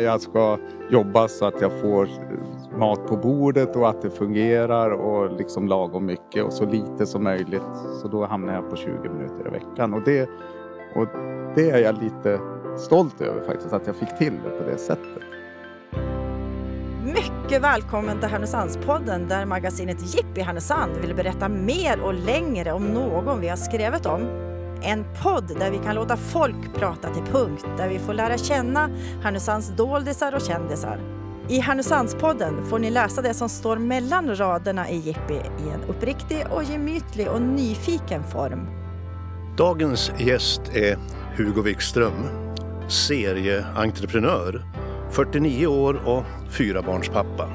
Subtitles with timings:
[0.00, 0.58] Jag ska
[0.90, 5.68] jobba så att jag får eh, mat på bordet och att det fungerar och liksom
[5.68, 7.62] lagom mycket och så lite som möjligt.
[8.02, 10.22] Så då hamnar jag på 20 minuter i veckan och det,
[10.96, 11.06] och
[11.54, 12.40] det är jag lite
[12.78, 15.22] stolt över faktiskt att jag fick till det på det sättet.
[17.04, 23.40] Mycket välkommen till Härnösandspodden där magasinet Jippi Härnösand vill berätta mer och längre om någon
[23.40, 24.51] vi har skrivit om.
[24.84, 28.90] En podd där vi kan låta folk prata till punkt, där vi får lära känna
[29.22, 31.00] Härnösands doldisar och kändisar.
[31.48, 36.44] I Härnösandspodden får ni läsa det som står mellan raderna i Jippi i en uppriktig
[36.50, 38.66] och gemytlig och nyfiken form.
[39.56, 40.98] Dagens gäst är
[41.36, 42.28] Hugo Wikström,
[42.88, 44.64] serieentreprenör,
[45.10, 47.48] 49 år och fyrabarnspappa.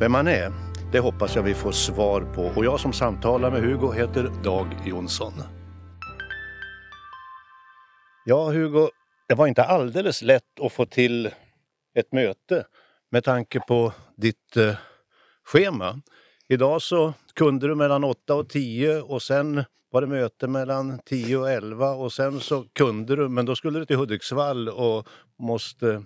[0.00, 0.52] Vem han är,
[0.92, 4.66] det hoppas jag vi får svar på och jag som samtalar med Hugo heter Dag
[4.84, 5.32] Jonsson.
[8.26, 8.90] Ja, Hugo,
[9.28, 11.30] det var inte alldeles lätt att få till
[11.94, 12.66] ett möte
[13.10, 14.74] med tanke på ditt eh,
[15.44, 16.00] schema.
[16.48, 21.36] Idag så kunde du mellan 8 och 10 och sen var det möte mellan 10
[21.36, 25.08] och 11 och sen så kunde du, men då skulle du till Hudiksvall och
[25.38, 26.04] måste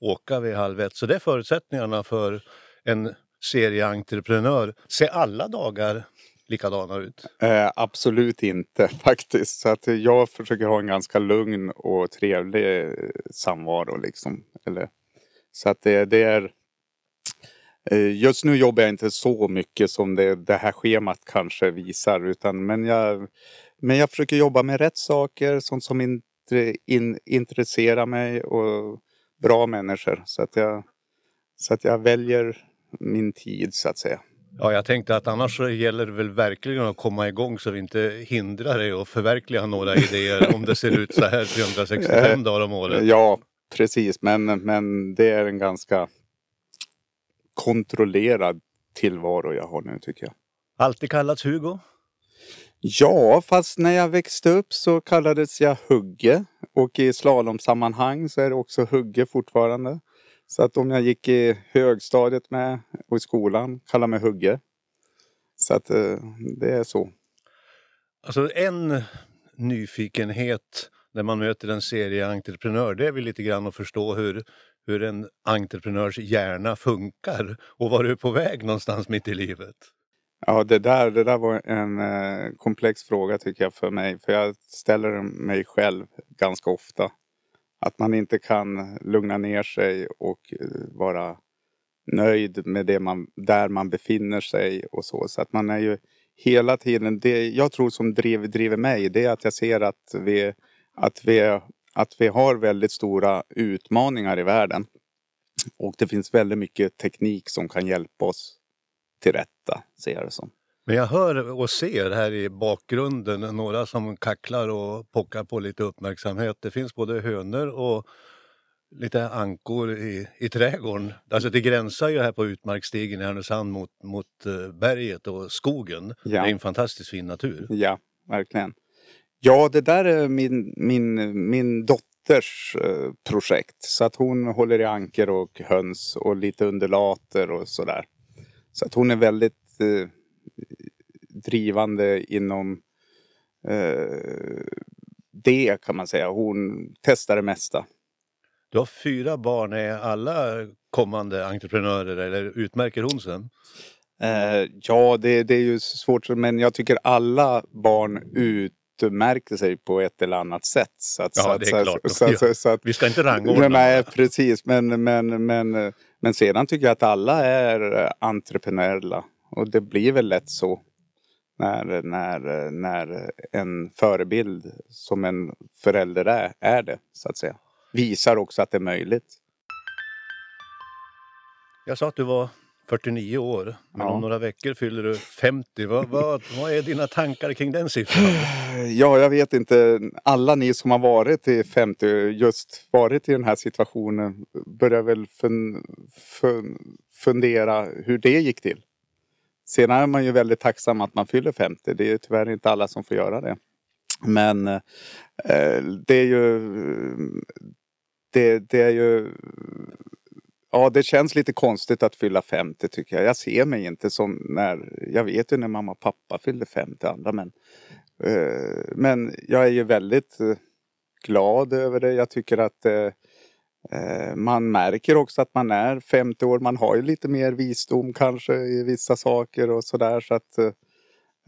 [0.00, 0.96] åka vid halv ett.
[0.96, 2.42] Så det är förutsättningarna för
[2.84, 3.14] en
[3.52, 4.74] serieentreprenör.
[4.88, 6.04] Se alla dagar
[6.48, 7.26] likadana ut?
[7.42, 9.60] Eh, absolut inte faktiskt.
[9.60, 12.92] Så att jag försöker ha en ganska lugn och trevlig eh,
[13.30, 13.96] samvaro.
[13.96, 14.44] Liksom.
[14.66, 14.88] Eller,
[15.52, 16.52] så att det, det är...
[17.90, 22.26] Eh, just nu jobbar jag inte så mycket som det, det här schemat kanske visar.
[22.26, 23.28] Utan, men, jag,
[23.80, 26.22] men jag försöker jobba med rätt saker, sånt som in,
[26.86, 29.00] in, intresserar mig och
[29.42, 30.22] bra människor.
[30.26, 30.84] Så att, jag,
[31.56, 32.68] så att jag väljer
[33.00, 34.20] min tid så att säga.
[34.58, 38.24] Ja, jag tänkte att annars gäller det väl verkligen att komma igång så vi inte
[38.28, 42.72] hindrar dig att förverkliga några idéer om det ser ut så här 365 dagar om
[42.72, 43.04] året.
[43.04, 43.38] Ja,
[43.76, 44.22] precis.
[44.22, 46.08] Men, men det är en ganska
[47.54, 48.60] kontrollerad
[48.94, 50.34] tillvaro jag har nu tycker jag.
[50.76, 51.78] Alltid kallats Hugo?
[52.80, 56.44] Ja, fast när jag växte upp så kallades jag Hugge.
[56.74, 60.00] Och i slalomsammanhang så är det också Hugge fortfarande.
[60.46, 64.60] Så att om jag gick i högstadiet med och i skolan kallade mig Hugge.
[65.56, 66.16] Så att eh,
[66.60, 67.10] det är så.
[68.26, 69.02] Alltså en
[69.56, 74.44] nyfikenhet när man möter en serieentreprenör det är väl lite grann att förstå hur,
[74.86, 79.76] hur en entreprenörs hjärna funkar och var du är på väg någonstans mitt i livet.
[80.46, 84.18] Ja, det där, det där var en eh, komplex fråga tycker jag för mig.
[84.18, 86.06] För jag ställer mig själv
[86.38, 87.10] ganska ofta.
[87.86, 91.36] Att man inte kan lugna ner sig och eh, vara
[92.12, 95.28] nöjd med det man, där man befinner sig och så.
[95.28, 95.98] Så att man är ju
[96.36, 100.14] hela tiden, det jag tror som driver, driver mig det är att jag ser att
[100.20, 100.52] vi,
[100.94, 101.60] att, vi,
[101.94, 104.86] att vi har väldigt stora utmaningar i världen.
[105.78, 108.56] Och det finns väldigt mycket teknik som kan hjälpa oss
[109.22, 110.50] till rätta, ser jag det som.
[110.86, 115.82] Men jag hör och ser här i bakgrunden några som kacklar och pockar på lite
[115.82, 116.56] uppmärksamhet.
[116.60, 118.06] Det finns både hönor och
[119.00, 121.12] lite ankor i, i trädgården.
[121.30, 126.14] Alltså det gränsar ju här på utmarksstigen i Härnösand mot, mot uh, berget och skogen.
[126.24, 126.42] Ja.
[126.42, 127.66] Det är en fantastiskt fin natur.
[127.70, 128.74] Ja, verkligen.
[129.40, 133.76] Ja, det där är min, min, min dotters uh, projekt.
[133.78, 138.04] Så att hon håller i anker och höns och lite undulater och sådär.
[138.72, 140.08] Så att hon är väldigt uh,
[141.44, 142.80] drivande inom
[143.68, 144.64] eh,
[145.44, 146.28] det kan man säga.
[146.28, 147.86] Hon testar det mesta.
[148.70, 149.72] Du har fyra barn.
[149.72, 153.34] Är alla kommande entreprenörer eller utmärker hon sig?
[154.22, 156.28] Eh, ja, det, det, är ju svårt.
[156.28, 160.94] Men jag tycker alla barn utmärker sig på ett eller annat sätt.
[160.96, 162.00] Så att, ja, så det är klart.
[162.04, 163.68] Så, så, så, att, Vi ska inte rangordna.
[163.68, 164.64] Nej, precis.
[164.64, 169.24] Men, men, men, men sedan tycker jag att alla är entreprenöriella.
[169.56, 170.82] Och det blir väl lätt så
[171.58, 177.56] när, när, när en förebild som en förälder är, är det, så att säga.
[177.92, 179.40] Visar också att det är möjligt.
[181.86, 182.48] Jag sa att du var
[182.88, 184.12] 49 år, men ja.
[184.12, 185.86] om några veckor fyller du 50.
[185.86, 188.24] Vad, vad, vad är dina tankar kring den siffran?
[188.88, 190.00] Ja, jag vet inte.
[190.24, 195.26] Alla ni som har varit i 50, just varit i den här situationen, börjar väl
[195.26, 195.84] fun,
[196.40, 196.78] fun,
[197.12, 198.82] fundera hur det gick till.
[199.66, 201.94] Sen är man ju väldigt tacksam att man fyller 50.
[201.94, 203.56] Det är tyvärr inte alla som får göra det.
[204.26, 206.60] Men eh, det är ju...
[208.32, 209.30] Det, det, är ju...
[210.72, 213.24] Ja, det känns lite konstigt att fylla 50 tycker jag.
[213.24, 214.98] Jag ser mig inte som när...
[215.12, 217.52] Jag vet ju när mamma och pappa fyllde 50 andra men...
[218.24, 220.56] Eh, men jag är ju väldigt eh,
[221.24, 222.12] glad över det.
[222.12, 223.12] Jag tycker att eh, eh,
[223.92, 226.58] Eh, man märker också att man är 50 år.
[226.58, 230.20] Man har ju lite mer visdom kanske i vissa saker och sådär.
[230.20, 230.66] Så att eh,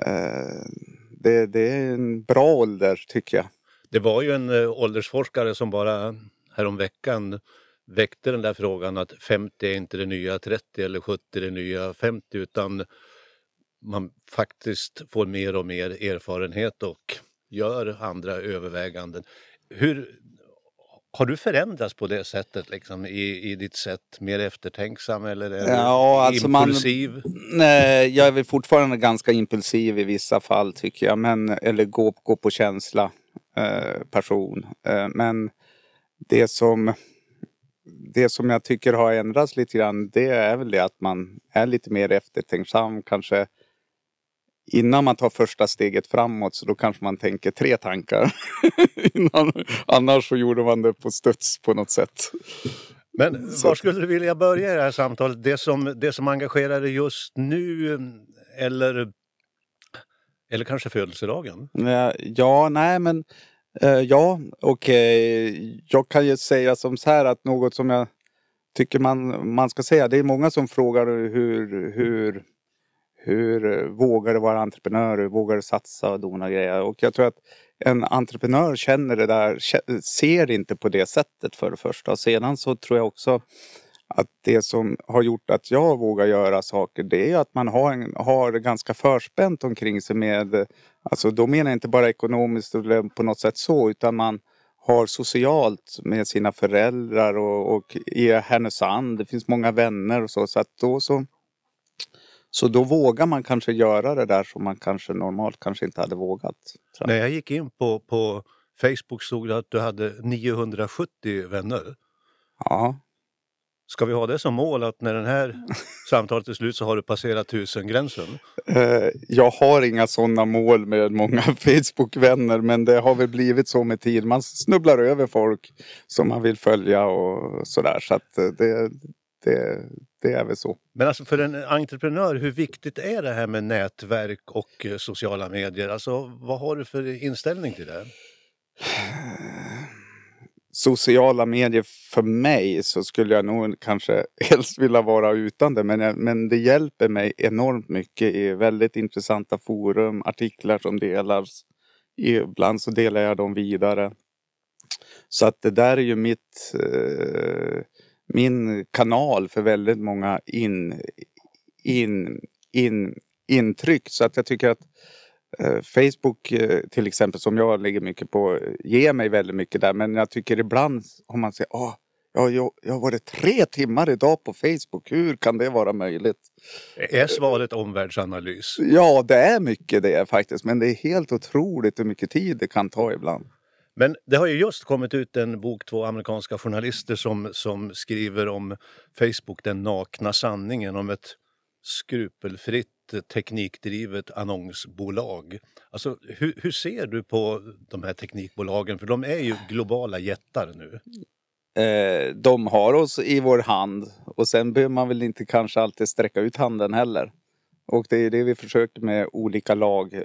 [0.07, 0.65] eh
[1.11, 3.47] det, det är en bra ålder tycker jag.
[3.91, 6.15] Det var ju en eh, åldersforskare som bara
[6.57, 7.41] häromveckan
[7.87, 11.51] väckte den där frågan att 50 är inte det nya 30 eller 70 är det
[11.51, 12.85] nya 50 utan
[13.83, 17.17] man faktiskt får mer och mer erfarenhet och
[17.51, 19.23] gör andra överväganden.
[19.71, 20.21] Hur,
[21.17, 24.01] har du förändrats på det sättet liksom, i, i ditt sätt?
[24.21, 27.11] Mer eftertänksam eller är ja, alltså impulsiv?
[27.11, 27.23] Man,
[27.53, 31.19] nej, jag är väl fortfarande ganska impulsiv i vissa fall tycker jag.
[31.19, 33.11] Men, eller gå, gå på känsla
[33.57, 34.67] eh, person.
[34.87, 35.51] Eh, men
[36.29, 36.93] det som,
[38.15, 41.67] det som jag tycker har ändrats lite grann det är väl det att man är
[41.67, 43.03] lite mer eftertänksam.
[43.03, 43.47] Kanske
[44.73, 48.35] innan man tar första steget framåt så då kanske man tänker tre tankar.
[49.15, 49.53] innan,
[49.87, 52.33] annars så gjorde man det på studs på något sätt.
[53.19, 55.43] Men var skulle du vilja börja i det här samtalet?
[55.43, 57.99] Det som, det som engagerar dig just nu
[58.59, 59.13] eller,
[60.51, 61.69] eller kanske födelsedagen?
[62.19, 63.25] Ja, nej men
[63.85, 65.51] uh, ja, okej.
[65.51, 65.81] Okay.
[65.89, 68.09] Jag kan ju säga som så här att något som jag
[68.77, 70.09] tycker man, man ska säga.
[70.09, 72.43] Det är många som frågar hur, hur
[73.27, 75.19] hur eh, vågar du vara entreprenör?
[75.19, 76.83] Hur vågar du satsa och dona grejer?
[76.83, 77.39] Och jag tror att
[77.85, 79.59] en entreprenör känner det där,
[80.01, 82.11] ser det inte på det sättet för det första.
[82.11, 83.41] Och sedan så tror jag också
[84.09, 87.93] att det som har gjort att jag vågar göra saker det är att man har,
[87.93, 90.67] en, har ganska förspänt omkring sig med,
[91.03, 94.41] alltså då menar jag inte bara ekonomiskt eller på något sätt så utan man
[94.87, 100.47] har socialt med sina föräldrar och, och i Härnösand, det finns många vänner och så.
[100.47, 101.25] Så att då så
[102.51, 106.15] så då vågar man kanske göra det där som man kanske normalt kanske inte hade
[106.15, 106.57] vågat.
[107.07, 108.43] När jag gick in på, på
[108.81, 111.95] Facebook stod det att du hade 970 vänner.
[112.65, 113.01] Ja.
[113.89, 115.55] Ska vi ha det som mål att när den här
[116.11, 118.39] samtalet är slut så har du passerat tusen-gränsen?
[118.77, 123.85] Uh, jag har inga sådana mål med många Facebook-vänner men det har väl blivit så
[123.85, 124.25] med tid.
[124.25, 125.73] Man snubblar över folk
[126.07, 127.99] som man vill följa och sådär.
[128.01, 128.21] Så eh,
[128.59, 128.91] det,
[129.47, 129.83] det,
[130.23, 130.79] det är väl så.
[130.95, 135.49] Men alltså för en entreprenör, hur viktigt är det här med nätverk och eh, sociala
[135.49, 135.89] medier?
[135.89, 138.07] Alltså vad har du för inställning till det?
[140.73, 145.85] Sociala medier för mig så skulle jag nog kanske helst vilja vara utan det.
[145.85, 151.63] Men, men det hjälper mig enormt mycket i väldigt intressanta forum, artiklar som delas.
[152.17, 154.13] Ibland så delar jag dem vidare.
[155.29, 157.83] Så att det där är ju mitt eh,
[158.27, 161.01] min kanal för väldigt många in,
[161.85, 162.41] in,
[162.73, 163.15] in,
[163.49, 164.03] intryck.
[164.11, 164.81] Så att jag tycker att
[165.59, 169.93] eh, Facebook eh, till exempel som jag lägger mycket på ger mig väldigt mycket där.
[169.93, 171.69] Men jag tycker ibland om man säger
[172.37, 175.13] Ja, jag, jag har varit tre timmar idag på Facebook.
[175.13, 176.37] Hur kan det vara möjligt?
[176.97, 178.77] Är svaret omvärldsanalys?
[178.79, 180.65] Ja, det är mycket det faktiskt.
[180.65, 183.47] Men det är helt otroligt hur mycket tid det kan ta ibland.
[183.97, 188.49] Men det har ju just kommit ut en bok, två amerikanska journalister som, som skriver
[188.49, 188.77] om
[189.19, 191.37] Facebook, den nakna sanningen, om ett
[191.83, 192.89] skrupelfritt
[193.35, 195.59] teknikdrivet annonsbolag.
[195.91, 198.99] Alltså, hur, hur ser du på de här teknikbolagen?
[198.99, 201.01] För de är ju globala jättar nu.
[201.83, 206.09] Eh, de har oss i vår hand och sen behöver man väl inte kanske alltid
[206.09, 207.33] sträcka ut handen heller.
[207.87, 210.21] Och det är det vi försöker med olika lag, eh,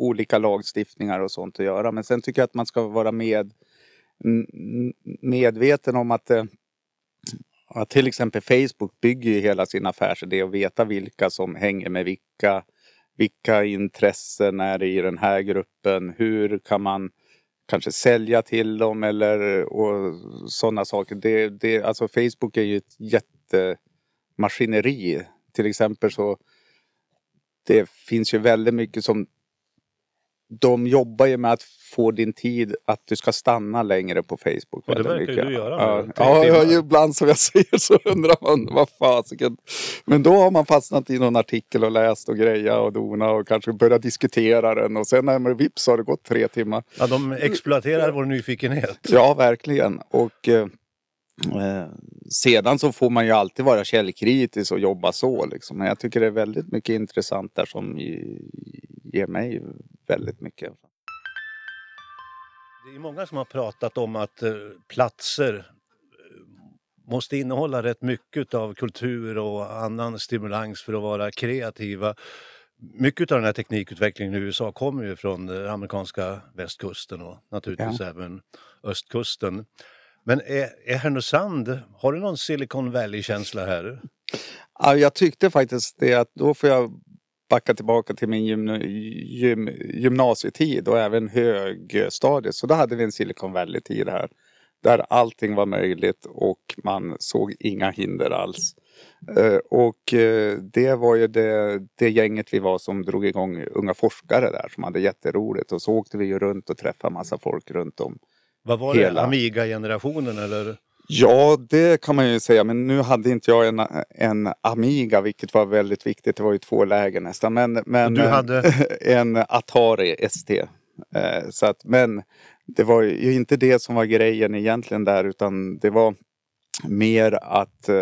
[0.00, 1.92] olika lagstiftningar och sånt att göra.
[1.92, 3.52] Men sen tycker jag att man ska vara med,
[5.22, 6.44] medveten om att, eh,
[7.66, 12.04] att till exempel Facebook bygger ju hela sin affärsidé och veta vilka som hänger med
[12.04, 12.64] vilka.
[13.16, 16.14] Vilka intressen är det i den här gruppen?
[16.16, 17.10] Hur kan man
[17.70, 20.14] kanske sälja till dem eller och
[20.50, 21.14] sådana saker.
[21.14, 25.22] Det, det, alltså Facebook är ju ett jättemaskineri.
[25.52, 26.38] Till exempel så
[27.66, 29.26] det finns ju väldigt mycket som
[30.50, 31.62] de jobbar ju med att
[31.96, 34.84] få din tid att du ska stanna längre på Facebook.
[34.86, 35.46] Ja, det verkar mycket.
[35.46, 36.04] du göra.
[36.16, 39.56] Ja, ja, ja, ibland som jag säger så undrar man vad fasiken.
[40.04, 43.48] Men då har man fastnat i någon artikel och läst och greja och dona och
[43.48, 46.82] kanske börjat diskutera den och sen när man vips har det gått tre timmar.
[46.98, 48.98] Ja, de exploaterar vår nyfikenhet.
[49.08, 50.00] Ja, verkligen.
[50.10, 50.48] Och
[51.44, 51.88] eh,
[52.30, 55.78] sedan så får man ju alltid vara källkritisk och jobba så liksom.
[55.78, 57.98] Men jag tycker det är väldigt mycket intressant där som
[59.12, 59.62] ger mig
[60.06, 60.72] väldigt mycket.
[62.90, 64.52] Det är många som har pratat om att eh,
[64.88, 65.62] platser eh,
[67.10, 72.14] måste innehålla rätt mycket av kultur och annan stimulans för att vara kreativa.
[72.94, 78.00] Mycket av den här teknikutvecklingen i USA kommer ju från den amerikanska västkusten och naturligtvis
[78.00, 78.06] ja.
[78.06, 78.40] även
[78.82, 79.64] östkusten.
[80.24, 84.00] Men är, är Härnösand, har du någon Silicon Valley-känsla här?
[84.78, 86.90] Ja, jag tyckte faktiskt det att då får jag
[87.50, 88.68] backa tillbaka till min gym,
[89.24, 92.54] gym, gymnasietid och även högstadiet.
[92.54, 94.28] Så då hade vi en Silicon Valley-tid här.
[94.82, 98.74] Där allting var möjligt och man såg inga hinder alls.
[99.36, 103.94] Eh, och eh, det var ju det, det gänget vi var som drog igång Unga
[103.94, 105.72] forskare där som hade jätteroligt.
[105.72, 108.18] Och så åkte vi ju runt och träffade massa folk runt om.
[108.62, 109.20] Vad var Hela.
[109.20, 109.26] det?
[109.26, 110.76] Amiga-generationen eller?
[111.08, 112.64] Ja, det kan man ju säga.
[112.64, 113.80] Men nu hade inte jag en,
[114.14, 116.36] en Amiga, vilket var väldigt viktigt.
[116.36, 117.54] Det var ju två läger nästan.
[117.54, 118.62] Men, men Du hade?
[119.00, 120.58] en Atari ST.
[121.14, 122.22] Eh, Så att, men
[122.66, 126.14] det var ju inte det som var grejen egentligen där, utan det var
[126.88, 127.94] mer att eh,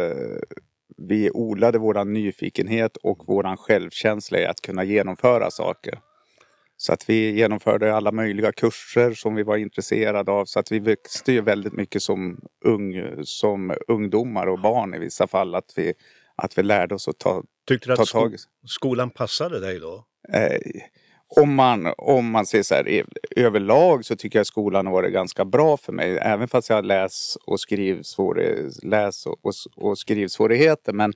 [1.08, 5.98] vi odlade våran nyfikenhet och våran självkänsla i att kunna genomföra saker.
[6.80, 10.44] Så att vi genomförde alla möjliga kurser som vi var intresserade av.
[10.44, 15.26] Så att vi växte ju väldigt mycket som, ung, som ungdomar och barn i vissa
[15.26, 15.54] fall.
[15.54, 15.94] Att vi,
[16.36, 19.80] att vi lärde oss att ta, Tyckte du ta att tag sko- skolan passade dig
[19.80, 20.04] då?
[20.32, 20.60] Eh,
[21.36, 23.04] om, man, om man ser så här
[23.36, 26.18] överlag så tycker jag skolan har varit ganska bra för mig.
[26.18, 27.58] Även fast jag har läs och
[28.82, 30.92] läs och, och, och skrivsvårigheter.
[30.92, 31.12] Men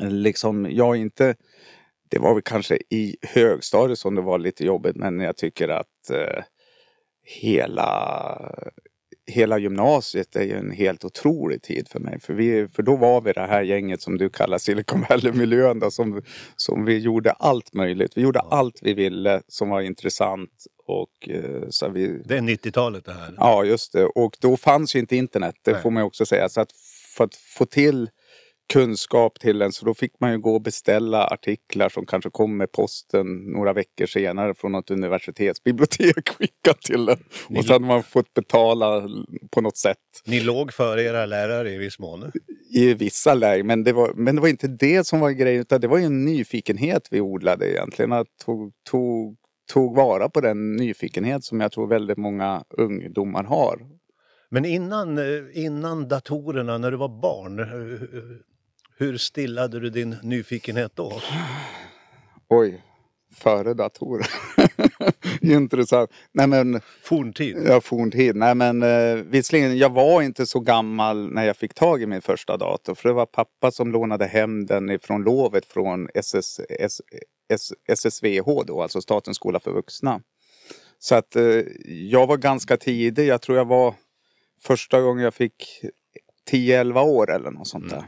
[0.00, 1.34] liksom jag är inte...
[2.08, 4.96] Det var väl kanske i högstadiet som det var lite jobbigt.
[4.96, 6.44] Men jag tycker att eh,
[7.24, 8.38] hela,
[9.26, 12.20] hela gymnasiet är ju en helt otrolig tid för mig.
[12.20, 15.90] För, vi, för då var vi det här gänget som du kallar Silicon Valley-miljön.
[15.90, 16.22] Som,
[16.56, 18.16] som vi gjorde allt möjligt.
[18.16, 20.50] Vi gjorde allt vi ville som var intressant.
[20.86, 23.34] Och, eh, så vi, Det är 90-talet det här.
[23.36, 24.04] Ja, just det.
[24.04, 25.54] Och då fanns ju inte internet.
[25.62, 25.82] Det Nej.
[25.82, 26.48] får man också säga.
[26.48, 26.72] Så att
[27.16, 28.10] för att få till
[28.72, 32.56] kunskap till en så då fick man ju gå och beställa artiklar som kanske kom
[32.56, 37.18] med posten några veckor senare från något universitetsbibliotek skickat till en.
[37.58, 39.08] Och så hade man fått betala
[39.50, 42.32] på något sätt Ni låg före era lärare i viss mån.
[42.70, 43.66] i vissa lägen.
[43.66, 46.04] Men det, var, men det var inte det som var grejen utan det var ju
[46.04, 48.12] en nyfikenhet vi odlade egentligen.
[48.12, 49.36] Att tog, tog,
[49.72, 53.78] tog vara på den nyfikenhet som jag tror väldigt många ungdomar har.
[54.50, 57.66] Men innan, eh, innan datorerna, när du var barn, eh,
[58.96, 61.12] hur stillade du din nyfikenhet då?
[62.48, 62.82] Oj,
[63.34, 64.26] före datorer.
[65.40, 66.10] Intressant.
[66.32, 67.56] Nej men, Forntid?
[67.66, 68.36] ja forntid.
[68.36, 72.22] Nej men eh, visserligen, jag var inte så gammal när jag fick tag i min
[72.22, 72.94] första dator.
[72.94, 77.00] För det var pappa som lånade hem den ifrån lovet från SS, S,
[77.48, 80.20] S, SSVH då, alltså Statens skola för vuxna.
[80.98, 83.26] Så att eh, jag var ganska tidig.
[83.26, 83.94] Jag tror jag var
[84.62, 85.84] första gången jag fick
[86.50, 88.04] 10-11 år eller något sånt där.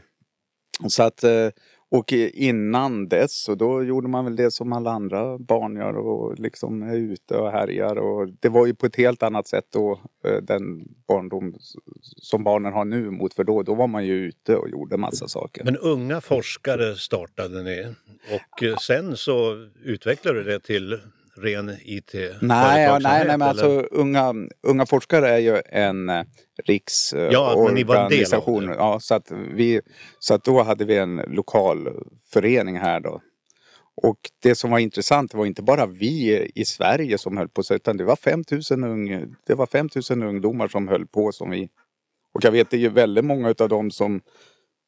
[0.87, 1.49] Så att, eh,
[1.89, 6.39] och innan dess så då gjorde man väl det som alla andra barn gör och
[6.39, 7.95] liksom är ute och härjar.
[7.95, 11.55] Och det var ju på ett helt annat sätt då eh, den barndom
[12.01, 15.27] som barnen har nu mot för då, då var man ju ute och gjorde massa
[15.27, 15.63] saker.
[15.63, 17.93] Men unga forskare startade ni
[18.33, 20.99] och sen så utvecklade du det till
[21.37, 26.23] ren IT Nej, ja, nej, nej, men alltså unga, unga forskare är ju en eh,
[26.65, 28.63] riksorganisation.
[28.63, 28.83] Ja, av det.
[28.83, 29.81] Ja, så att, vi,
[30.19, 31.89] så att då hade vi en lokal
[32.33, 33.21] förening här då.
[34.01, 37.73] Och det som var intressant var inte bara vi i Sverige som höll på så,
[37.73, 41.69] utan det var 5000 ung, det var 5000 ungdomar som höll på som vi.
[42.33, 44.21] Och jag vet det är ju väldigt många utav dem som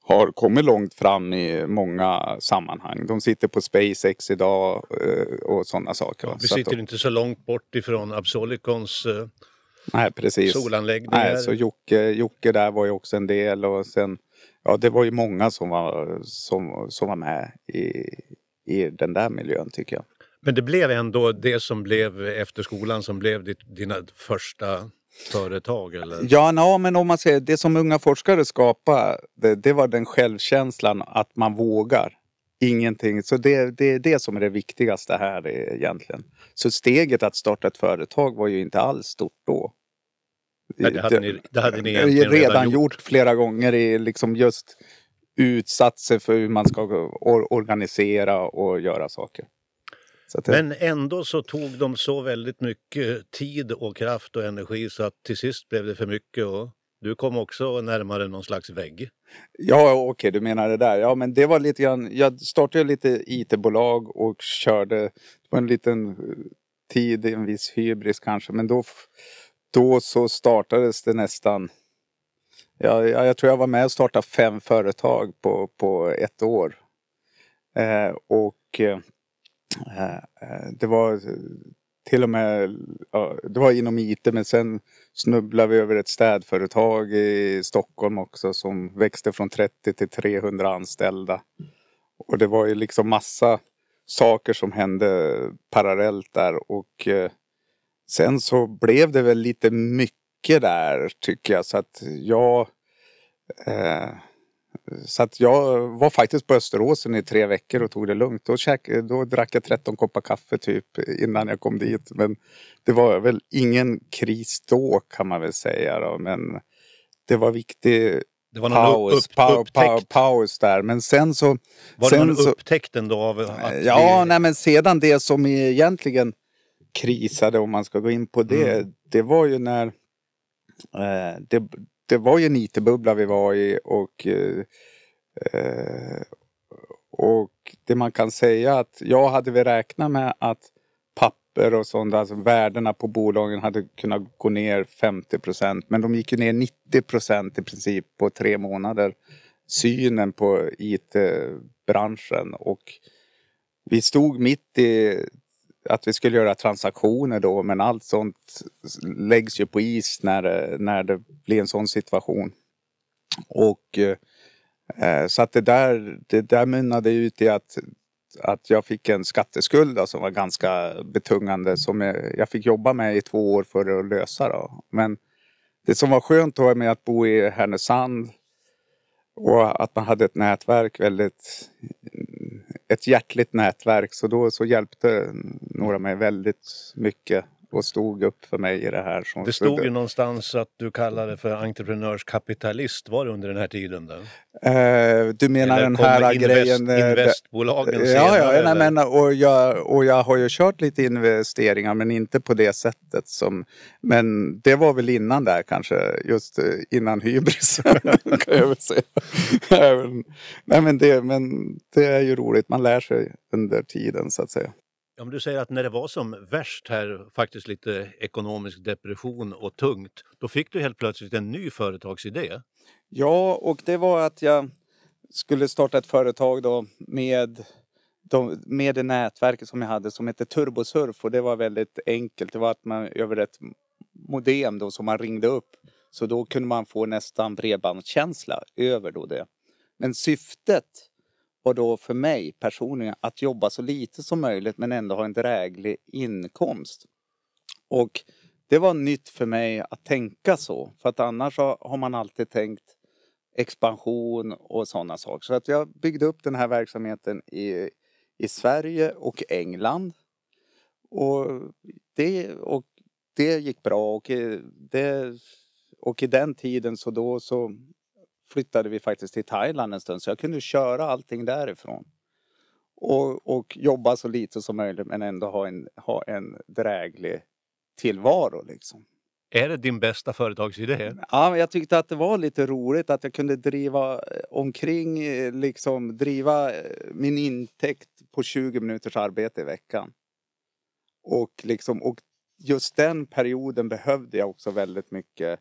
[0.10, 3.06] har kommit långt fram i många sammanhang.
[3.08, 6.28] De sitter på SpaceX idag eh, och sådana saker.
[6.28, 9.28] Ja, vi Så sitter de- inte så långt bort ifrån Absolicons eh,
[9.94, 10.54] Nej, precis.
[10.54, 11.34] solanläggningar.
[11.34, 14.18] Nej, så Jocke, Jocke där var ju också en del och sen,
[14.63, 17.89] ja det var ju många som var, som, som var med i,
[18.74, 20.06] i den där miljön tycker jag.
[20.42, 24.89] Men det blev ändå det som blev efter skolan som blev ditt, dina första
[25.32, 26.18] företag eller?
[26.30, 30.06] Ja, no, men om man säger det som unga forskare skapade, det, det var den
[30.06, 32.13] självkänslan att man vågar.
[32.62, 33.24] Ingenting.
[33.24, 36.24] Så det, det är det som är det viktigaste här egentligen.
[36.54, 39.74] Så steget att starta ett företag var ju inte alls stort då.
[40.78, 43.01] Nej, det hade ni- det hade ni redan, redan gjort.
[43.01, 44.78] flera gånger i liksom just
[45.38, 49.46] utsatt sig för hur man ska or- organisera och göra saker.
[50.36, 55.03] Att Men ändå så tog de så väldigt mycket tid och kraft och energi så
[55.03, 56.69] att till sist blev det för mycket och
[57.01, 59.09] du kom också närmare någon slags vägg.
[59.57, 60.98] Ja, okej, du menar det där.
[60.98, 62.09] Ja, men det var lite grann.
[62.12, 65.12] Jag startade lite IT-bolag och körde.
[65.50, 66.15] Var en liten eh,
[66.93, 68.83] tid, en viss hybris kanske, men då,
[69.74, 71.69] då så startades det nästan.
[72.77, 76.75] Ja, jag, jag tror jag var med och startade fem företag på, på ett år.
[77.75, 79.00] Eh, och eh,
[79.98, 81.20] Eh, eh, det var eh,
[82.10, 82.76] till och med,
[83.12, 84.80] ja, det var inom IT men sen
[85.14, 91.42] snubblade vi över ett städföretag i Stockholm också som växte från 30 till 300 anställda.
[92.28, 93.60] Och det var ju liksom massa
[94.06, 95.38] saker som hände
[95.70, 97.32] parallellt där och eh,
[98.10, 102.68] sen så blev det väl lite mycket där tycker jag så att jag
[103.66, 104.10] eh,
[105.05, 108.46] så att jag var faktiskt på Österåsen i tre veckor och tog det lugnt.
[108.46, 110.86] Då, käk, då drack jag 13 koppar kaffe typ
[111.19, 112.12] innan jag kom dit.
[112.12, 112.36] Men
[112.84, 116.00] det var väl ingen kris då kan man väl säga.
[116.00, 116.17] Då.
[116.17, 116.39] Men
[117.27, 118.22] det var viktig
[118.53, 119.74] Det var någon paus, upp, pa, upptäckt.
[119.75, 120.81] pa, paus där.
[120.81, 121.48] Men sen så...
[121.96, 125.19] Var det sen någon så, upptäckt ändå av att Ja, vi, nej men sedan det
[125.19, 126.34] som egentligen
[126.91, 128.74] krisade om man ska gå in på det.
[128.74, 128.93] Mm.
[129.10, 129.88] Det var ju när
[130.96, 131.63] eh, det,
[132.10, 134.63] det var ju en IT-bubbla vi var i och eh,
[137.12, 137.51] och
[137.84, 140.60] det man kan säga att jag hade väl räknat med att
[141.16, 145.86] papper och sånt, alltså värdena på bolagen hade kunnat gå ner 50 procent.
[145.88, 149.13] Men de gick ju ner 90 procent i princip på tre månader.
[149.68, 152.84] Synen på IT-branschen och
[153.86, 155.18] vi stod mitt i
[155.89, 158.62] att vi skulle göra transaktioner då men allt sånt
[159.17, 162.51] läggs ju på is när, det- när det blir en sån situation.
[163.50, 164.00] Och
[164.98, 167.77] eh, så att det där, det där mynnade ut i att,
[168.43, 172.93] att jag fick en skatteskuld då, som var ganska betungande som jag, jag fick jobba
[172.93, 174.50] med i två år för att lösa.
[174.50, 174.83] Då.
[174.91, 175.17] Men
[175.86, 178.29] det som var skönt då med att bo i Härnösand
[179.36, 181.69] och att man hade ett nätverk väldigt
[182.89, 185.29] ett hjärtligt nätverk så då så hjälpte
[185.62, 189.24] några mig väldigt mycket och stod upp för mig i det här.
[189.24, 193.10] Som Det stod ju någonstans att du kallade för entreprenörskapitalist.
[193.10, 194.06] Var det under den här tiden?
[194.08, 194.14] Då?
[194.70, 196.90] Eh, du menar Eller den här invest, grejen?
[196.90, 198.56] eh, Investbolagen Ja, senare?
[198.56, 202.54] ja nej, men, och, jag, och jag har ju kört lite investeringar men inte på
[202.54, 203.28] det sättet.
[203.28, 203.66] Som,
[204.02, 205.96] men det var väl innan där kanske,
[206.26, 207.80] just eh, innan hybris.
[208.40, 209.02] kan jag väl säga.
[209.70, 210.24] Även-
[210.66, 211.42] nej, men, det, men
[211.96, 214.72] det är ju roligt, man lär sig under tiden så att säga.
[215.20, 219.75] Om du säger att när det var som värst här, faktiskt lite ekonomisk depression och
[219.75, 222.62] tungt, då fick du helt plötsligt en ny företagsidé.
[223.10, 224.70] Ja, och det var att jag
[225.29, 227.66] skulle starta ett företag då med,
[228.22, 232.53] de, med det nätverket som jag hade som hette Turbosurf och det var väldigt enkelt.
[232.53, 233.60] Det var att man över ett
[234.27, 235.75] modem då som man ringde upp
[236.12, 239.46] så då kunde man få nästan bredbandskänsla över då det.
[239.98, 241.08] Men syftet
[241.70, 245.34] var då för mig personligen att jobba så lite som möjligt men ändå ha en
[245.34, 247.05] dräglig inkomst.
[247.88, 248.22] Och
[248.68, 250.92] det var nytt för mig att tänka så.
[250.98, 252.84] För att annars har man alltid tänkt
[253.55, 255.46] expansion och sådana saker.
[255.46, 257.90] Så att jag byggde upp den här verksamheten i,
[258.38, 260.14] i Sverige och England.
[261.10, 261.46] Och
[262.16, 262.86] det, och
[263.34, 265.40] det gick bra och, i- det,
[266.00, 267.72] och i den tiden så då så
[268.50, 272.05] flyttade vi faktiskt till Thailand en stund så jag kunde köra allting därifrån.
[272.96, 277.42] Och, och jobba så lite som möjligt men ändå ha en, ha en dräglig
[277.98, 279.05] tillvaro liksom.
[279.51, 281.14] Är det din bästa företagsidé?
[281.31, 285.53] Ja, jag tyckte att det var lite roligt att jag kunde driva eh, omkring, eh,
[285.53, 290.14] liksom driva eh, min intäkt på 20 minuters arbete i veckan.
[291.24, 292.22] Och, liksom, och
[292.57, 295.59] just den perioden behövde jag också väldigt mycket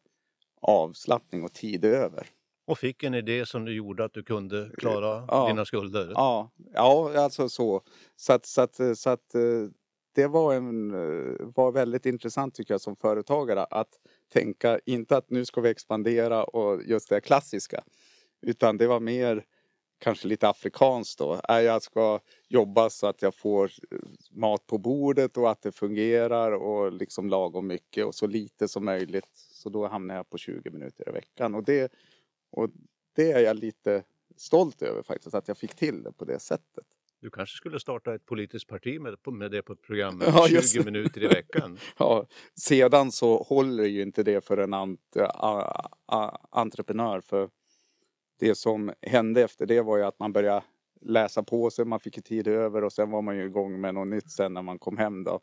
[0.60, 2.26] avslappning och tid över.
[2.68, 5.46] Och fick en idé som du gjorde att du kunde klara Ja.
[5.48, 6.12] dina skulder?
[6.14, 7.82] Ja, ja alltså så.
[8.16, 9.40] Så att, så att, så att eh,
[10.14, 13.88] det var, en, eh, var väldigt intressant tycker jag som företagare att
[14.32, 17.84] tänka, inte att nu ska vi expandera och just det klassiska.
[18.42, 19.44] Utan det var mer
[20.00, 21.40] kanske lite afrikanskt då.
[21.48, 23.98] Äh, Jag ska jobba så att jag får eh,
[24.30, 28.84] mat på bordet och att det fungerar och liksom lagom mycket och så lite som
[28.84, 29.28] möjligt.
[29.32, 31.54] Så då hamnar jag på 20 minuter i veckan.
[31.54, 31.92] Och det,
[32.50, 32.70] och
[33.16, 34.02] det är jag lite
[34.36, 36.84] stolt över faktiskt, att jag fick till det på det sättet.
[37.20, 40.78] Du kanske skulle starta ett politiskt parti med, med det på programmet, Ja, just 20
[40.78, 40.84] det.
[40.84, 41.78] minuter i veckan.
[41.98, 47.20] Ja, sedan så håller ju inte det för en ant, a, a, entreprenör.
[47.20, 47.50] För
[48.40, 50.64] det som hände efter det var ju att man började
[51.00, 53.94] läsa på sig, man fick ju tid över och sen var man ju igång med
[53.94, 55.40] något nytt sen när man kom hem då.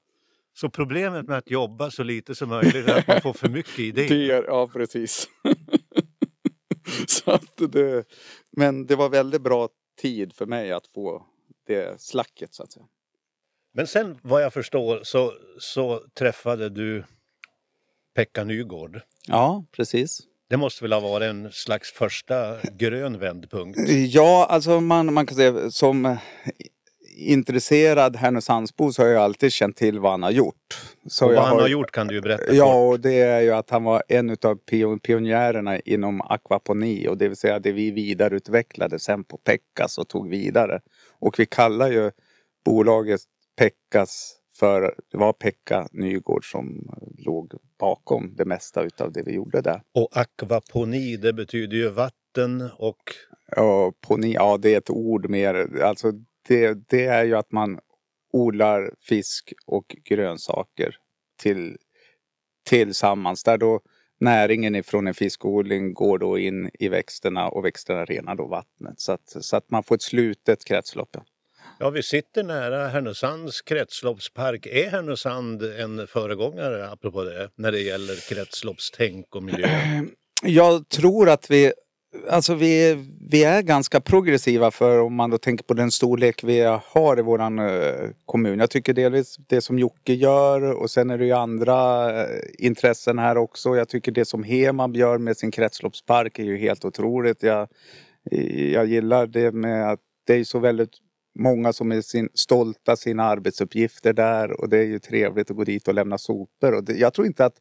[0.54, 3.80] Så problemet med att jobba så lite som möjligt är att man får för mycket
[3.80, 4.42] idéer.
[4.42, 5.28] Det, ja, precis.
[7.26, 8.08] Så att det,
[8.52, 9.70] men det var väldigt bra
[10.02, 11.26] tid för mig att få
[11.68, 12.86] det slacket så att säga.
[13.74, 17.04] Men sen vad jag förstår så, så träffade du
[18.16, 19.02] Pekka Nygård.
[19.28, 20.22] Ja, precis.
[20.50, 23.80] Det måste väl ha varit en slags första grön vändpunkt?
[23.90, 26.18] Ja, alltså man, man kan säga som
[27.18, 30.82] intresserad Härnösandsbo så har jag alltid känt till vad han har gjort.
[31.08, 32.94] Så Och vad han har gjort kan du ju berätta Ja, kort.
[32.94, 37.28] och det är ju att han var en utav pion- pionjärerna inom akvaponi och det
[37.28, 40.80] vill säga det vi vidareutvecklade sen på Pekkas och tog vidare.
[41.20, 42.12] Och vi kallar ju
[42.66, 43.22] bolaget
[43.58, 49.62] Pekkas för, det var Pekka Nygård som låg bakom det mesta utav det vi gjorde
[49.62, 49.82] där.
[49.94, 52.98] Och akvaponi, det betyder ju vatten och
[53.56, 56.12] Ja, poni, ja det är ett ord mer, alltså
[56.48, 57.80] det, det är ju att man
[58.34, 60.98] odlar fisk och grönsaker
[61.38, 61.78] till,
[62.70, 63.44] tillsammans.
[63.44, 63.82] Där då
[64.20, 69.00] näringen ifrån en fiskodling går då in i växterna och växterna renar då vattnet.
[69.00, 71.18] Så att, så att man får ett slutet kretslopp.
[71.80, 71.90] ja.
[71.90, 74.66] Vi sitter nära Härnösands kretsloppspark.
[74.66, 79.68] Är Härnösand en föregångare, apropå det, när det gäller kretsloppstänk och miljö?
[80.44, 81.74] Jag tror att vi,
[82.30, 86.80] alltså vi, vi är ganska progressiva för om man då tänker på den storlek vi
[86.84, 88.60] har i våran eh, kommun.
[88.60, 93.20] Jag tycker delvis det som Jocke gör och sen är det ju andra eh, intressen
[93.20, 93.76] här också.
[93.76, 97.44] Jag tycker det som Hemab gör med sin kretsloppspark är ju helt otroligt.
[97.44, 97.68] Jag,
[98.32, 100.94] eh, jag gillar det med att det är så väldigt
[101.40, 105.64] många som är sin, stolta sina arbetsuppgifter där och det är ju trevligt att gå
[105.64, 106.74] dit och lämna sopor.
[106.74, 107.56] Och det, jag tror inte att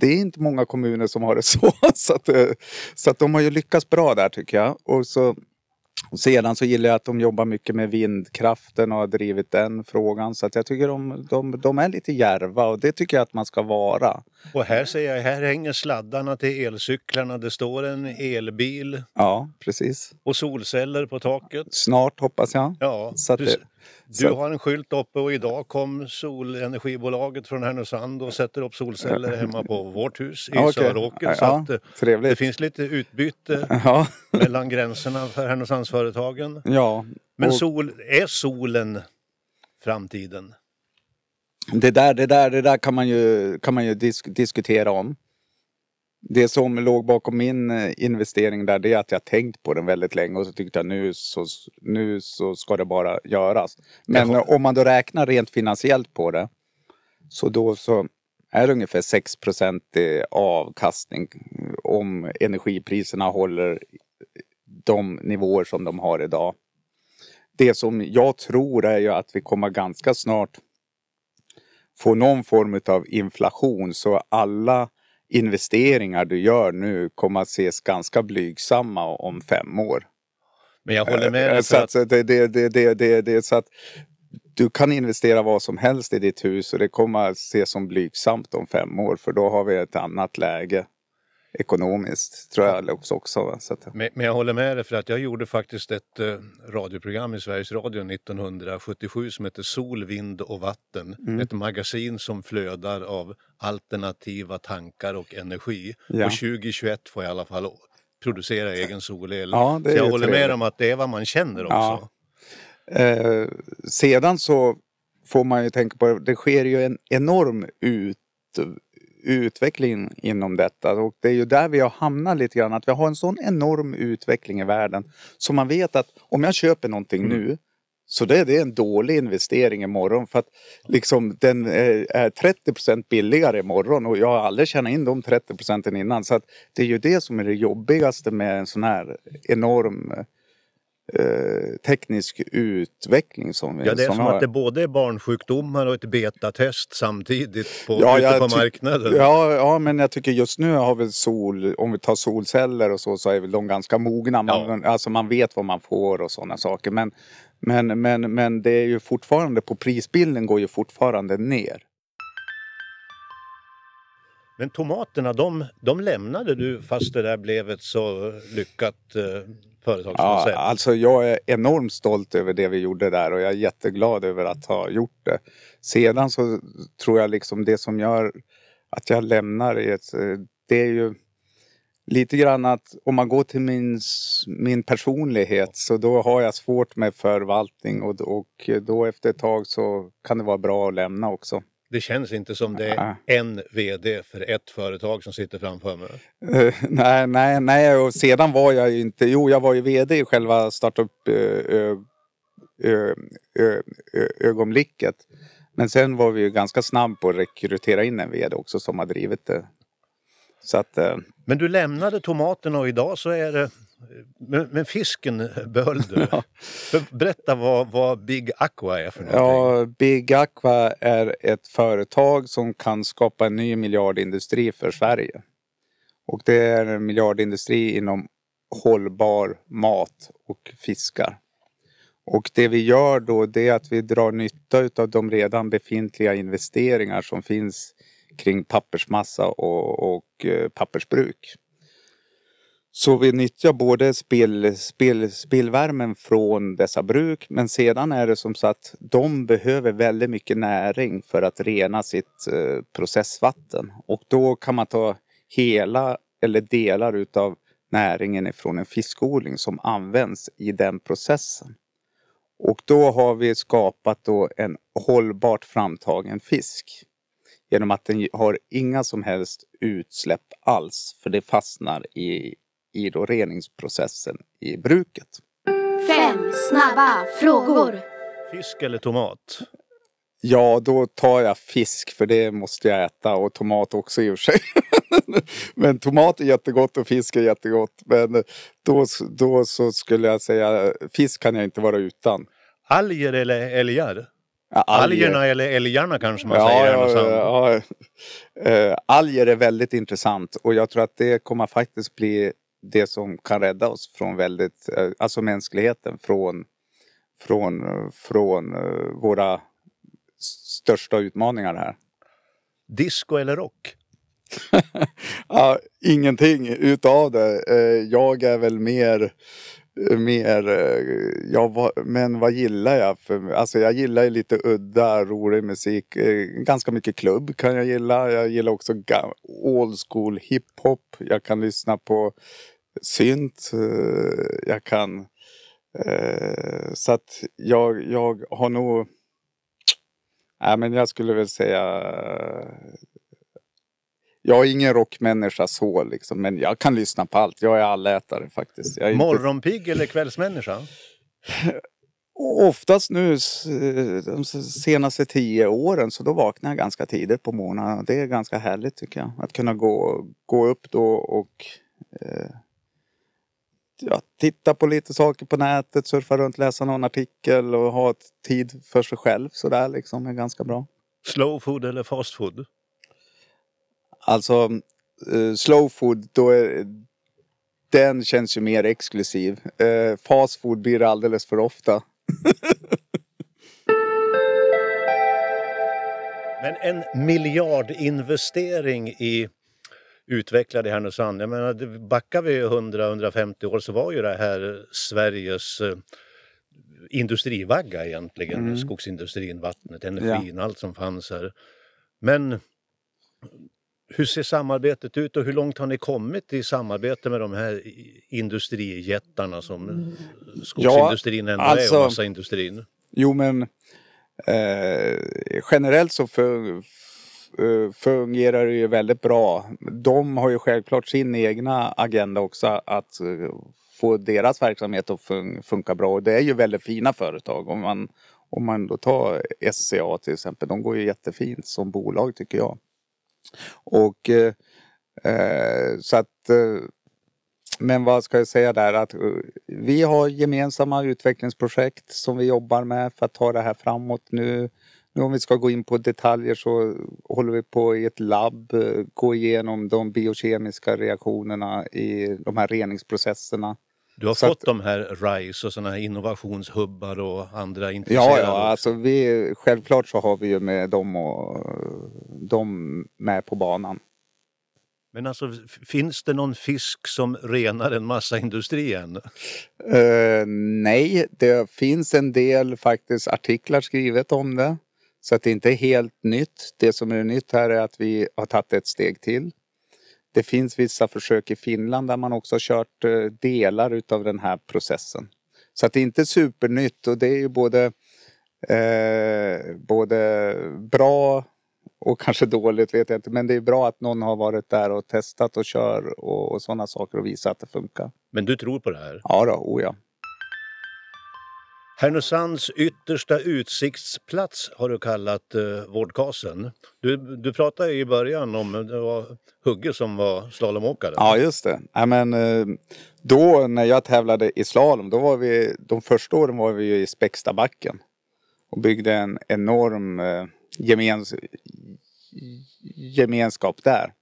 [0.00, 1.72] det är inte många kommuner som har det så.
[1.94, 2.46] Så att, eh,
[2.94, 4.76] så att de har ju lyckats bra där tycker jag.
[4.84, 5.34] Och så,
[6.10, 9.84] och sedan så gillar jag att de jobbar mycket med vindkraften och har drivit den
[9.84, 10.34] frågan.
[10.34, 13.34] Så att jag tycker de, de, de är lite järva och det tycker jag att
[13.34, 14.22] man ska vara.
[14.54, 17.38] Och här ser jag, här hänger sladdarna till elcyklarna.
[17.38, 20.12] Det står en elbil Ja, precis.
[20.24, 21.66] och solceller på taket.
[21.70, 22.76] Snart hoppas jag.
[22.80, 23.56] Ja, Så att det-
[24.06, 29.36] du har en skylt uppe och idag kom solenergibolaget från Härnösand och sätter upp solceller
[29.36, 30.72] hemma på vårt hus i okej.
[30.72, 31.34] Söråker.
[31.34, 36.62] Så Ja, att, eh, det finns lite utbyte Ja, mellan gränserna för Härnösandsföretagen.
[36.64, 37.04] ja.
[37.36, 39.00] Men sol, är solen
[39.84, 40.54] framtiden?
[41.72, 45.16] Det där, det där, det där kan man ju, kan man ju disk, diskutera om.
[46.20, 49.86] Det som låg bakom min eh, investering där det är att jag tänkt på den
[49.86, 51.46] väldigt länge och så tyckte jag nu så,
[51.80, 53.76] nu så ska det bara göras.
[54.06, 54.44] Men Jaha.
[54.48, 56.48] om man då räknar rent finansiellt på det
[57.28, 58.06] så då så
[58.50, 59.32] är det ungefär 6
[59.96, 61.28] i avkastning
[61.84, 63.82] om energipriserna håller
[64.84, 66.54] de nivåer som de har idag.
[67.58, 70.58] Det som jag tror är ju att vi kommer ganska snart
[71.98, 74.88] få någon form av inflation så alla
[75.28, 80.06] investeringar du gör nu kommer att ses ganska blygsamma om fem år.
[80.84, 83.22] Men jag håller med dig Eh, Så att att, så det, det, det, det, det,
[83.22, 83.66] det, så att
[84.54, 87.88] du kan investera vad som helst i ditt hus och det kommer att ses som
[87.88, 90.86] blygsamt om fem år för då har vi ett annat läge
[91.52, 93.14] ekonomiskt tror jag också.
[93.14, 93.58] också va?
[93.60, 96.34] så att, Men men jag håller med dig för att jag gjorde faktiskt ett eh,
[96.68, 101.16] radioprogram i Sveriges Radio 1977 som heter Sol, vind och vatten.
[101.18, 101.40] Mm.
[101.40, 105.94] Ett magasin som flödar av alternativa tankar och energi.
[106.08, 106.26] Ja.
[106.26, 107.68] Och 2021 får jag i alla fall
[108.22, 109.50] producera egen solel.
[109.50, 110.54] Ja, Så jag håller med trevligt.
[110.54, 112.08] om att det är vad man känner också.
[112.86, 113.00] Ja.
[113.00, 113.48] Eh,
[113.88, 114.76] sedan så
[115.26, 118.18] får man ju tänka på, det sker ju en enorm ut,
[119.28, 122.92] utveckling inom detta och det är ju där vi har hamnat lite grann, att vi
[122.92, 125.04] har en sån enorm utveckling i världen.
[125.38, 127.38] Så man vet att om jag köper någonting Mm.
[127.38, 127.58] nu
[128.10, 130.48] så det, det är en dålig investering imorgon för att
[130.84, 135.56] liksom den är, är 30% billigare imorgon och jag har aldrig tjänat in de 30
[135.56, 136.24] procenten innan.
[136.24, 140.12] Så att det är ju det som är det jobbigaste med en sån här enorm
[141.14, 145.86] eh, teknisk utveckling som vi Ja, det är som som att det både är barnsjukdomar
[145.86, 149.12] och ett betatest samtidigt på, Ja, ute på marknaden.
[149.16, 153.00] Ja, ja, men jag tycker just nu har väl sol, om vi tar solceller och
[153.00, 154.42] så, så är väl de ganska mogna.
[154.42, 156.90] Man, Alltså man vet vad man får och sådana saker.
[156.90, 157.10] Men,
[157.60, 161.82] men, men, men det är ju fortfarande, på prisbilden går ju fortfarande ner.
[164.58, 169.92] Men tomaterna, de, de lämnade du fast det där blev ett så lyckat eh, Ja,
[169.94, 170.56] företagskoncept.
[170.56, 174.44] alltså jag är enormt stolt över det vi gjorde där och jag är jätteglad över
[174.44, 175.38] att ha gjort det.
[175.80, 176.60] Sedan så
[177.04, 178.32] tror jag liksom det som gör
[178.90, 181.14] att jag lämnar ett, eh, det är ju
[182.06, 184.00] lite grann att om man går till min,
[184.46, 189.66] min personlighet så då har jag svårt med förvaltning och, och då efter ett tag
[189.66, 191.62] så kan det vara bra att lämna också.
[191.90, 196.08] Det känns inte som det är en VD för ett företag som sitter framför mig.
[196.52, 200.18] Eh, nej, nej, nej, och sedan var jag ju inte, jo jag var ju VD
[200.18, 201.96] i själva startup uh, ö,
[202.82, 203.14] ö,
[203.58, 205.14] ö, ö, ögonblicket.
[205.76, 208.98] Men sen var vi ju ganska snabb på att rekrytera in en VD också som
[208.98, 209.66] har drivit det.
[210.60, 213.70] Så att, eh, Men du lämnade tomaterna och idag så är det...
[214.38, 216.26] Men, men fisken behöll du.
[217.18, 219.40] Berätta vad, vad Big Aqua är för någonting.
[219.40, 225.42] ja, Big Aqua är ett företag som kan skapa en ny miljardindustri för Sverige.
[226.26, 228.28] Och det är en miljardindustri inom
[228.84, 231.38] hållbar mat och fiskar.
[232.26, 236.34] Och det vi gör då det är att vi drar nytta av de redan befintliga
[236.34, 237.94] investeringar som finns
[238.38, 241.54] kring pappersmassa och, och eh, pappersbruk.
[243.00, 248.54] Så vi nyttjar både spill, spill, spillvärmen från dessa bruk men sedan är det som
[248.54, 253.92] så att de behöver väldigt mycket näring för att rena sitt eh, processvatten.
[254.06, 255.16] Och då kan man ta
[255.56, 257.56] hela eller delar utav
[257.90, 261.74] näringen ifrån en fiskodling som används i den processen.
[262.58, 267.04] Och då har vi skapat då en hållbart framtagen fisk.
[267.70, 272.54] Genom att den har inga som helst utsläpp alls för det fastnar i,
[272.98, 275.28] i då reningsprocessen i bruket.
[276.08, 278.00] Fem snabba frågor.
[278.52, 279.38] Fisk eller tomat?
[280.40, 284.38] Ja, då tar jag fisk för det måste jag äta och tomat också i och
[284.38, 284.60] för sig.
[285.74, 288.02] men tomat är jättegott och fisk är jättegott.
[288.06, 288.44] Men
[288.86, 292.46] då, då så skulle jag säga fisk kan jag inte vara utan.
[292.88, 294.28] Alger eller älgar?
[294.74, 296.92] Ja, Algerna eller älgarna kanske man Ja, säger.
[296.92, 297.80] ja, ja,
[298.64, 298.70] ja.
[298.70, 303.38] Eh, alger är väldigt intressant och jag tror att det kommer faktiskt bli det som
[303.38, 306.64] kan rädda oss från väldigt, eh, alltså mänskligheten från,
[307.40, 309.60] från, från eh, våra
[310.38, 311.96] största utmaningar här.
[312.88, 313.94] Disco eller rock?
[315.48, 317.62] Ja, ingenting utav det.
[317.68, 319.32] Eh, Jag är väl mer
[320.18, 323.18] mer, eh, ja, vad, men vad gillar jag?
[323.18, 326.16] För, alltså jag gillar ju lite udda, rolig musik.
[326.16, 328.30] Eh, ganska mycket klubb kan jag gilla.
[328.30, 328.94] Jag gillar också
[329.42, 331.16] old school hiphop.
[331.18, 332.32] Jag kan lyssna på
[333.02, 333.70] synt.
[333.72, 335.26] Eh, jag kan...
[335.98, 339.08] Eh, så att jag, jag har nog...
[340.60, 342.02] Nej men jag skulle väl säga...
[344.48, 347.62] Jag är ingen rockmänniska så liksom, men jag kan lyssna på allt.
[347.62, 348.96] Jag är allätare faktiskt.
[348.96, 350.78] Jag är inte- Morgonpigg eller kvällsmänniska?
[352.60, 353.36] Oftast nu
[354.24, 354.44] de
[354.84, 358.04] senaste tio åren så då vaknar jag ganska tidigt på morgonen.
[358.04, 359.32] Det är ganska härligt tycker jag.
[359.38, 361.66] Att kunna gå, gå upp då och
[362.20, 362.50] eh,
[364.00, 368.14] ja, titta på lite saker på nätet, surfa runt, läsa någon artikel och ha
[368.48, 370.86] tid för sig själv sådär liksom är ganska bra.
[371.26, 372.66] Slow food eller fast food?
[374.28, 374.70] Alltså
[375.32, 376.86] eh, slow food, då är,
[377.90, 379.60] den känns ju mer exklusiv.
[379.78, 382.02] Eh, fast food blir det alldeles för ofta.
[386.62, 389.48] Men en miljardinvestering i
[390.26, 391.42] utvecklade Härnösand.
[391.42, 395.96] Jag menar, backar vi 100-150 år så var ju det här Sveriges eh,
[397.10, 398.60] industrivagga egentligen.
[398.60, 398.78] Mm.
[398.78, 401.52] Skogsindustrin, vattnet, energin, allt som fanns här.
[402.20, 402.60] Men
[404.18, 407.82] hur ser samarbetet ut och hur långt har ni kommit i samarbete med de här
[408.28, 410.12] industrijättarna som
[410.62, 412.84] skogsindustrin ändå är alltså- och massaindustrin?
[413.10, 413.62] Jo men
[414.46, 415.18] eh,
[415.70, 419.70] generellt så eh, fungerar det ju väldigt bra.
[419.92, 423.54] De har ju självklart sin egna agenda också att eh,
[424.00, 426.12] få deras verksamhet att fun- funka bra.
[426.12, 427.68] Och det är ju väldigt fina företag.
[427.68, 428.08] Om man,
[428.50, 430.68] om man då tar SCA till exempel.
[430.68, 432.78] De går ju jättefint som bolag tycker jag.
[433.84, 434.54] Och eh,
[435.24, 436.88] eh, så att eh,
[437.78, 439.20] men vad ska jag säga där att eh,
[439.66, 444.70] vi har gemensamma utvecklingsprojekt som vi jobbar med för att ta det här framåt nu.
[445.14, 448.72] Nu om vi ska gå in på detaljer så håller vi på i ett labb,
[449.14, 453.76] gå igenom de biokemiska reaktionerna i de här reningsprocesserna.
[454.20, 458.30] Du har Så fått att- de här RISE och sådana här innovationshubbar och andra intresserade.
[458.30, 461.66] Ja, ja, alltså vi, självklart så har vi ju med dem och
[462.50, 463.98] dem med på banan.
[465.12, 465.52] Men alltså,
[465.86, 469.16] finns det någon fisk som renar en massaindustri än?
[469.92, 470.46] Eh,
[470.82, 474.76] nej, det finns en del faktiskt artiklar skrivet om det.
[475.20, 476.70] Så att det inte är helt nytt.
[476.76, 479.50] Det som är nytt här är att vi har tagit ett steg till.
[480.32, 484.38] Det finns vissa försök i Finland där man också har kört eh, delar utav den
[484.38, 485.28] här processen.
[485.74, 487.92] Så att det är inte supernytt och det är ju både,
[488.68, 491.44] eh, både bra
[492.00, 493.30] och kanske dåligt vet jag inte.
[493.30, 496.62] Men det är bra att någon har varit där och testat och kör och, och
[496.62, 498.10] sådana saker och visat att det funkar.
[498.32, 499.20] Men du tror på det här?
[499.24, 499.94] Ja då, oh ja.
[502.00, 506.70] Härnösands yttersta utsiktsplats har du kallat eh, Vårdkasen.
[507.00, 509.26] Du, du pratade i början om eh, det var
[509.64, 511.12] Hugge som var slalomåkare.
[511.16, 511.80] Ja, just det.
[511.92, 512.66] Ja, men, eh,
[513.22, 516.96] då när jag tävlade i slalom, då var vi, de första åren var vi ju
[516.96, 517.98] i Späckstabacken.
[518.70, 520.44] Och byggde en enorm eh,
[520.78, 521.34] gemens,
[523.16, 524.12] gemenskap där.